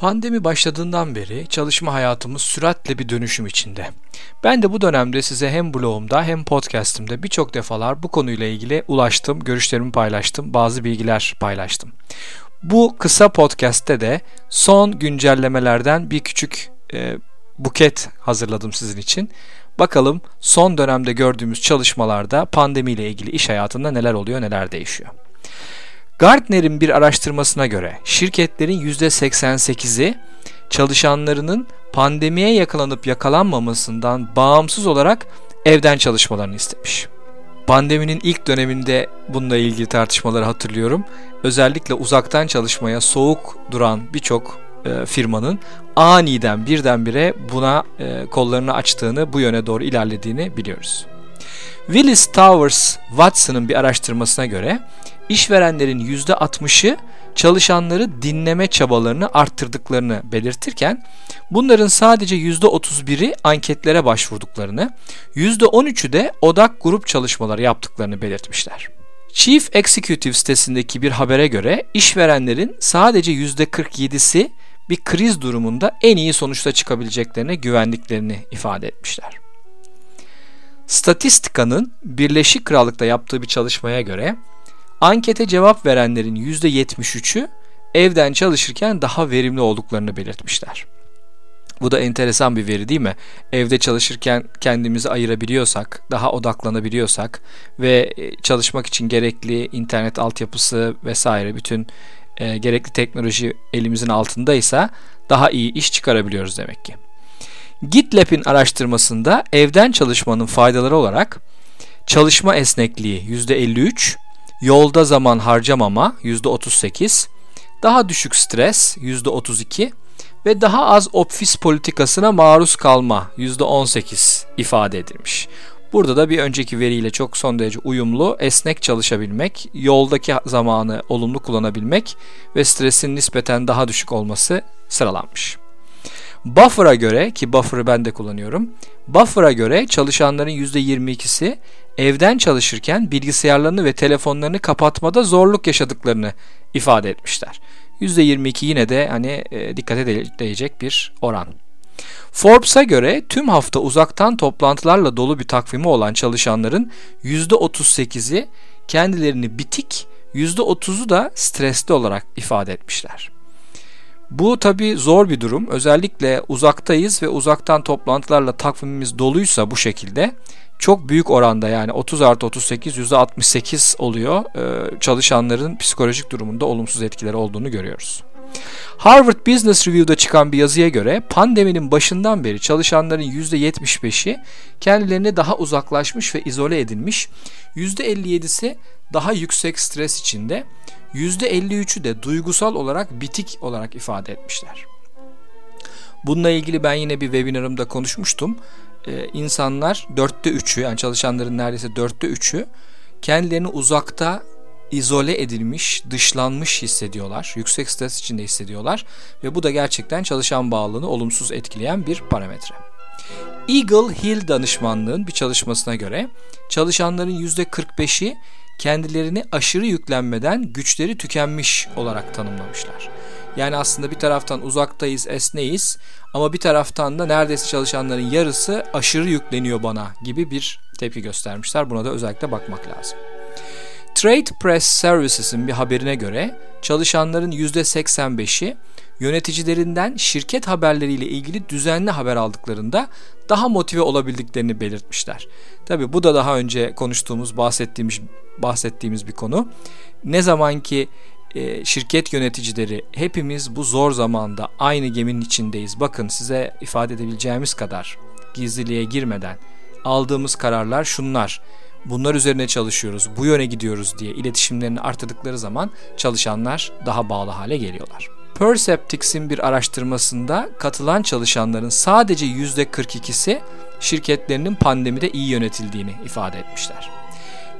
[0.00, 3.88] Pandemi başladığından beri çalışma hayatımız süratle bir dönüşüm içinde.
[4.44, 9.40] Ben de bu dönemde size hem blogumda hem podcastımda birçok defalar bu konuyla ilgili ulaştım,
[9.40, 11.92] görüşlerimi paylaştım, bazı bilgiler paylaştım.
[12.62, 17.16] Bu kısa podcast'te de son güncellemelerden bir küçük e,
[17.58, 19.30] buket hazırladım sizin için.
[19.78, 25.10] Bakalım son dönemde gördüğümüz çalışmalarda pandemiyle ilgili iş hayatında neler oluyor, neler değişiyor.
[26.20, 30.14] Gartner'in bir araştırmasına göre şirketlerin %88'i
[30.70, 35.26] çalışanlarının pandemiye yakalanıp yakalanmamasından bağımsız olarak
[35.64, 37.08] evden çalışmalarını istemiş.
[37.66, 41.04] Pandeminin ilk döneminde bununla ilgili tartışmaları hatırlıyorum.
[41.42, 45.58] Özellikle uzaktan çalışmaya soğuk duran birçok e, firmanın
[45.96, 51.06] aniden birdenbire buna e, kollarını açtığını, bu yöne doğru ilerlediğini biliyoruz.
[51.86, 54.80] Willis Towers Watson'ın bir araştırmasına göre
[55.30, 56.96] işverenlerin %60'ı
[57.34, 61.04] çalışanları dinleme çabalarını arttırdıklarını belirtirken
[61.50, 64.90] bunların sadece %31'i anketlere başvurduklarını,
[65.36, 68.88] %13'ü de odak grup çalışmaları yaptıklarını belirtmişler.
[69.32, 74.50] Chief Executive sitesindeki bir habere göre işverenlerin sadece %47'si
[74.88, 79.38] bir kriz durumunda en iyi sonuçta çıkabileceklerine güvendiklerini ifade etmişler.
[80.86, 84.36] Statistika'nın Birleşik Krallık'ta yaptığı bir çalışmaya göre
[85.00, 87.48] ankete cevap verenlerin %73'ü
[87.94, 90.86] evden çalışırken daha verimli olduklarını belirtmişler.
[91.80, 93.16] Bu da enteresan bir veri değil mi?
[93.52, 97.40] Evde çalışırken kendimizi ayırabiliyorsak, daha odaklanabiliyorsak
[97.78, 101.86] ve e, çalışmak için gerekli internet altyapısı vesaire bütün
[102.36, 104.90] e, gerekli teknoloji elimizin altındaysa
[105.30, 106.94] daha iyi iş çıkarabiliyoruz demek ki.
[107.90, 111.40] GitLab'in araştırmasında evden çalışmanın faydaları olarak
[112.06, 114.16] çalışma esnekliği %53,
[114.60, 117.28] yolda zaman harcamama %38,
[117.82, 119.92] daha düşük stres %32
[120.46, 125.48] ve daha az ofis politikasına maruz kalma %18 ifade edilmiş.
[125.92, 132.16] Burada da bir önceki veriyle çok son derece uyumlu, esnek çalışabilmek, yoldaki zamanı olumlu kullanabilmek
[132.56, 135.58] ve stresin nispeten daha düşük olması sıralanmış.
[136.44, 138.70] Buffer'a göre ki Buffer'ı ben de kullanıyorum.
[139.08, 141.58] Buffer'a göre çalışanların %22'si
[141.98, 146.32] evden çalışırken bilgisayarlarını ve telefonlarını kapatmada zorluk yaşadıklarını
[146.74, 147.60] ifade etmişler.
[148.00, 151.48] %22 yine de hani e, dikkat edilecek bir oran.
[152.32, 156.90] Forbes'a göre tüm hafta uzaktan toplantılarla dolu bir takvimi olan çalışanların
[157.24, 158.48] %38'i
[158.88, 163.30] kendilerini bitik, %30'u da stresli olarak ifade etmişler.
[164.30, 165.66] Bu tabi zor bir durum.
[165.68, 170.34] Özellikle uzaktayız ve uzaktan toplantılarla takvimimiz doluysa bu şekilde
[170.80, 174.44] çok büyük oranda yani 30 artı 38 yüzde 68 oluyor.
[174.56, 178.22] Ee, çalışanların psikolojik durumunda olumsuz etkileri olduğunu görüyoruz.
[178.98, 184.36] Harvard Business Review'da çıkan bir yazıya göre pandeminin başından beri çalışanların %75'i
[184.80, 187.28] kendilerini daha uzaklaşmış ve izole edilmiş,
[187.76, 188.76] %57'si
[189.12, 190.64] daha yüksek stres içinde,
[191.14, 194.84] %53'ü de duygusal olarak bitik olarak ifade etmişler.
[196.24, 198.56] Bununla ilgili ben yine bir webinarımda konuşmuştum.
[199.06, 202.66] Ee, insanlar dörtte üçü yani çalışanların neredeyse dörtte üçü
[203.22, 204.42] kendilerini uzakta
[204.90, 207.52] izole edilmiş, dışlanmış hissediyorlar.
[207.56, 209.06] Yüksek stres içinde hissediyorlar
[209.44, 212.74] ve bu da gerçekten çalışan bağlılığını olumsuz etkileyen bir parametre.
[213.68, 216.28] Eagle Hill danışmanlığın bir çalışmasına göre
[216.70, 218.36] çalışanların %45'i
[218.78, 223.08] kendilerini aşırı yüklenmeden güçleri tükenmiş olarak tanımlamışlar.
[223.56, 225.98] Yani aslında bir taraftan uzaktayız, esneyiz
[226.34, 231.90] ama bir taraftan da neredeyse çalışanların yarısı aşırı yükleniyor bana gibi bir tepki göstermişler.
[231.90, 233.18] Buna da özellikle bakmak lazım.
[234.14, 238.76] Trade Press Services'in bir haberine göre çalışanların %85'i
[239.20, 243.08] yöneticilerinden şirket haberleriyle ilgili düzenli haber aldıklarında
[243.48, 245.48] daha motive olabildiklerini belirtmişler.
[245.86, 248.20] Tabi bu da daha önce konuştuğumuz, bahsettiğimiz
[248.58, 249.68] bahsettiğimiz bir konu.
[250.24, 251.08] Ne zaman ki
[251.54, 256.00] e, şirket yöneticileri hepimiz bu zor zamanda aynı geminin içindeyiz.
[256.00, 258.18] Bakın size ifade edebileceğimiz kadar
[258.54, 259.58] gizliliğe girmeden
[260.04, 261.60] aldığımız kararlar şunlar
[262.04, 268.28] bunlar üzerine çalışıyoruz, bu yöne gidiyoruz diye iletişimlerini artırdıkları zaman çalışanlar daha bağlı hale geliyorlar.
[268.54, 273.60] Perceptics'in bir araştırmasında katılan çalışanların sadece %42'si
[274.00, 277.19] şirketlerinin pandemide iyi yönetildiğini ifade etmişler.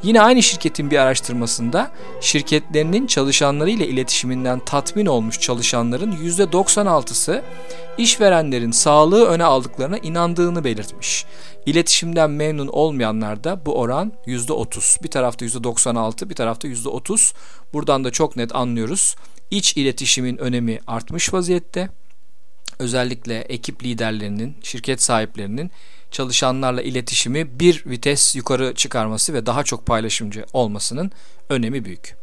[0.03, 7.43] Yine aynı şirketin bir araştırmasında şirketlerinin çalışanlarıyla iletişiminden tatmin olmuş çalışanların %96'sı
[7.99, 11.25] işverenlerin sağlığı öne aldıklarına inandığını belirtmiş.
[11.67, 15.03] İletişimden memnun olmayanlar da bu oran %30.
[15.03, 17.35] Bir tarafta %96, bir tarafta %30.
[17.73, 19.17] Buradan da çok net anlıyoruz.
[19.51, 21.89] İç iletişimin önemi artmış vaziyette.
[22.81, 25.71] Özellikle ekip liderlerinin, şirket sahiplerinin
[26.11, 31.11] çalışanlarla iletişimi bir vites yukarı çıkarması ve daha çok paylaşımcı olmasının
[31.49, 32.17] önemi büyük.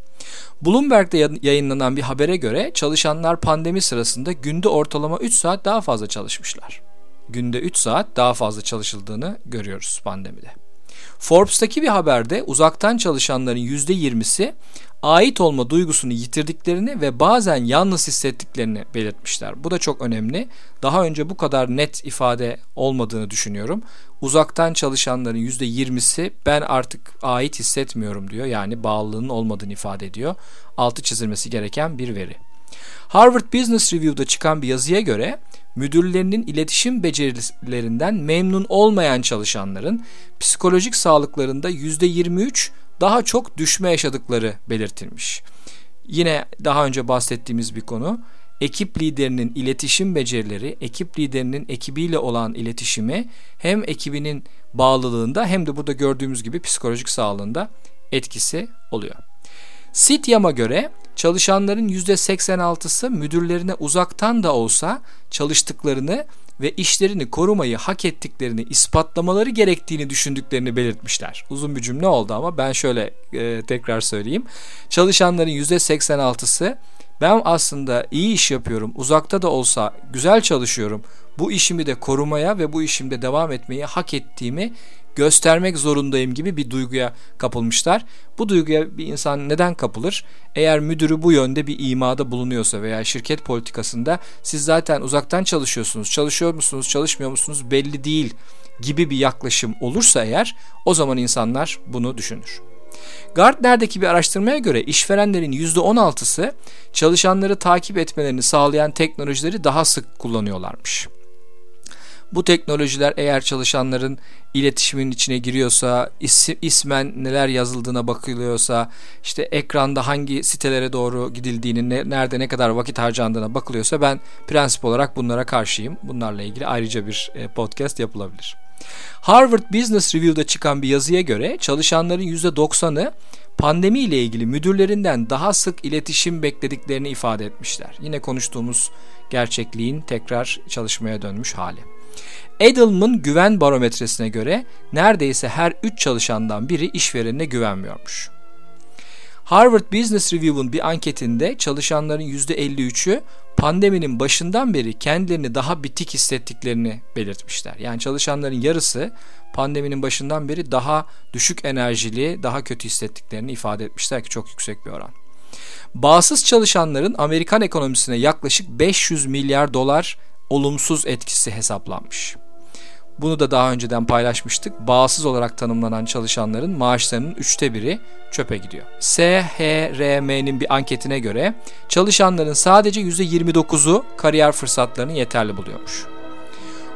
[0.62, 6.82] Bloomberg'de yayınlanan bir habere göre çalışanlar pandemi sırasında günde ortalama 3 saat daha fazla çalışmışlar.
[7.30, 10.67] Günde 3 saat daha fazla çalışıldığını görüyoruz pandemide.
[11.20, 14.54] Forbes'taki bir haberde uzaktan çalışanların %20'si
[15.02, 19.64] ait olma duygusunu yitirdiklerini ve bazen yalnız hissettiklerini belirtmişler.
[19.64, 20.48] Bu da çok önemli.
[20.84, 23.82] Daha önce bu kadar net ifade olmadığını düşünüyorum.
[24.22, 28.46] Uzaktan çalışanların %20'si ben artık ait hissetmiyorum diyor.
[28.46, 30.36] Yani bağlılığının olmadığını ifade ediyor.
[30.78, 32.36] Altı çizilmesi gereken bir veri.
[33.08, 35.40] Harvard Business Review'da çıkan bir yazıya göre
[35.78, 40.04] müdürlerinin iletişim becerilerinden memnun olmayan çalışanların
[40.40, 42.70] psikolojik sağlıklarında %23
[43.02, 45.44] daha çok düşme yaşadıkları belirtilmiş.
[46.08, 48.20] Yine daha önce bahsettiğimiz bir konu.
[48.62, 54.44] Ekip liderinin iletişim becerileri, ekip liderinin ekibiyle olan iletişimi hem ekibinin
[54.74, 57.70] bağlılığında hem de burada gördüğümüz gibi psikolojik sağlığında
[58.12, 59.27] etkisi oluyor.
[59.94, 65.02] Sityam'a göre çalışanların %86'sı müdürlerine uzaktan da olsa
[65.32, 66.26] çalıştıklarını
[66.62, 71.46] ve işlerini korumayı hak ettiklerini ispatlamaları gerektiğini düşündüklerini belirtmişler.
[71.50, 74.44] Uzun bir cümle oldu ama ben şöyle e, tekrar söyleyeyim.
[74.90, 76.78] Çalışanların %86'sı
[77.22, 81.04] ben aslında iyi iş yapıyorum, uzakta da olsa güzel çalışıyorum.
[81.38, 84.74] Bu işimi de korumaya ve bu işimde devam etmeyi hak ettiğimi
[85.18, 88.06] göstermek zorundayım gibi bir duyguya kapılmışlar.
[88.38, 90.26] Bu duyguya bir insan neden kapılır?
[90.56, 96.54] Eğer müdürü bu yönde bir imada bulunuyorsa veya şirket politikasında siz zaten uzaktan çalışıyorsunuz, çalışıyor
[96.54, 98.34] musunuz, çalışmıyor musunuz belli değil
[98.82, 100.56] gibi bir yaklaşım olursa eğer
[100.86, 102.62] o zaman insanlar bunu düşünür.
[103.36, 106.54] Gartner'deki bir araştırmaya göre işverenlerin %16'sı
[106.94, 111.08] çalışanları takip etmelerini sağlayan teknolojileri daha sık kullanıyorlarmış.
[112.34, 114.18] Bu teknolojiler eğer çalışanların
[114.54, 118.92] iletişimin içine giriyorsa, is, ismen neler yazıldığına bakılıyorsa,
[119.24, 124.86] işte ekranda hangi sitelere doğru gidildiğini, ne, nerede ne kadar vakit harcandığına bakılıyorsa ben prensip
[124.86, 125.98] olarak bunlara karşıyım.
[126.04, 128.56] Bunlarla ilgili ayrıca bir e, podcast yapılabilir.
[129.22, 133.14] Harvard Business Review'da çıkan bir yazıya göre çalışanların %90'ı
[133.58, 137.98] pandemi ile ilgili müdürlerinden daha sık iletişim beklediklerini ifade etmişler.
[138.02, 138.92] Yine konuştuğumuz
[139.30, 141.97] gerçekliğin tekrar çalışmaya dönmüş hali.
[142.60, 148.30] Edelman güven barometresine göre neredeyse her 3 çalışandan biri işverenine güvenmiyormuş.
[149.44, 153.22] Harvard Business Review'un bir anketinde çalışanların %53'ü
[153.58, 157.76] pandeminin başından beri kendilerini daha bitik hissettiklerini belirtmişler.
[157.80, 159.14] Yani çalışanların yarısı
[159.54, 164.92] pandeminin başından beri daha düşük enerjili, daha kötü hissettiklerini ifade etmişler ki çok yüksek bir
[164.92, 165.10] oran.
[165.96, 170.18] Bağımsız çalışanların Amerikan ekonomisine yaklaşık 500 milyar dolar
[170.50, 172.36] olumsuz etkisi hesaplanmış.
[173.20, 174.80] Bunu da daha önceden paylaşmıştık.
[174.80, 178.00] Bağımsız olarak tanımlanan çalışanların maaşlarının üçte biri
[178.32, 178.86] çöpe gidiyor.
[179.00, 181.54] SHRM'nin bir anketine göre
[181.90, 186.06] çalışanların sadece %29'u kariyer fırsatlarını yeterli buluyormuş.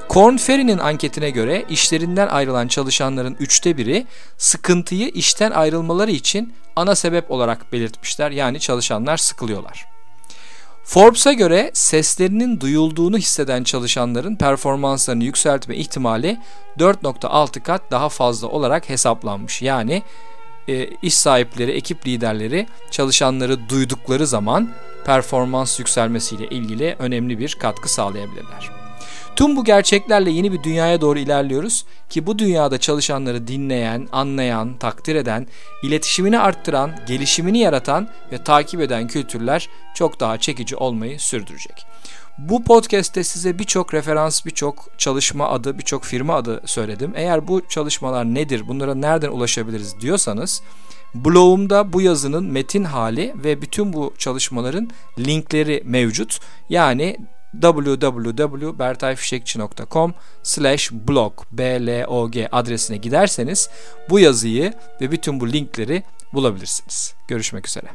[0.10, 4.08] Korn Ferry'nin anketine göre işlerinden ayrılan çalışanların üçte biri
[4.38, 8.32] sıkıntıyı işten ayrılmaları için ana sebep olarak belirtmişler.
[8.32, 9.91] Yani çalışanlar sıkılıyorlar.
[10.84, 16.38] Forbes'a göre seslerinin duyulduğunu hisseden çalışanların performanslarını yükseltme ihtimali
[16.80, 19.62] 4.6 kat daha fazla olarak hesaplanmış.
[19.62, 20.04] Yani
[20.68, 24.70] e, iş sahipleri, ekip liderleri çalışanları duydukları zaman
[25.06, 28.81] performans yükselmesiyle ilgili önemli bir katkı sağlayabilirler.
[29.36, 35.16] Tüm bu gerçeklerle yeni bir dünyaya doğru ilerliyoruz ki bu dünyada çalışanları dinleyen, anlayan, takdir
[35.16, 35.48] eden,
[35.84, 41.86] iletişimini arttıran, gelişimini yaratan ve takip eden kültürler çok daha çekici olmayı sürdürecek.
[42.38, 47.14] Bu podcast'te size birçok referans, birçok çalışma adı, birçok firma adı söyledim.
[47.16, 50.62] Eğer bu çalışmalar nedir, bunlara nereden ulaşabiliriz diyorsanız
[51.16, 56.40] blogumda bu yazının metin hali ve bütün bu çalışmaların linkleri mevcut.
[56.70, 57.18] Yani
[57.62, 62.08] www.bertayfişekçi.com slash blog blog
[62.52, 63.70] adresine giderseniz
[64.10, 66.04] bu yazıyı ve bütün bu linkleri
[66.34, 67.14] bulabilirsiniz.
[67.28, 67.88] Görüşmek üzere.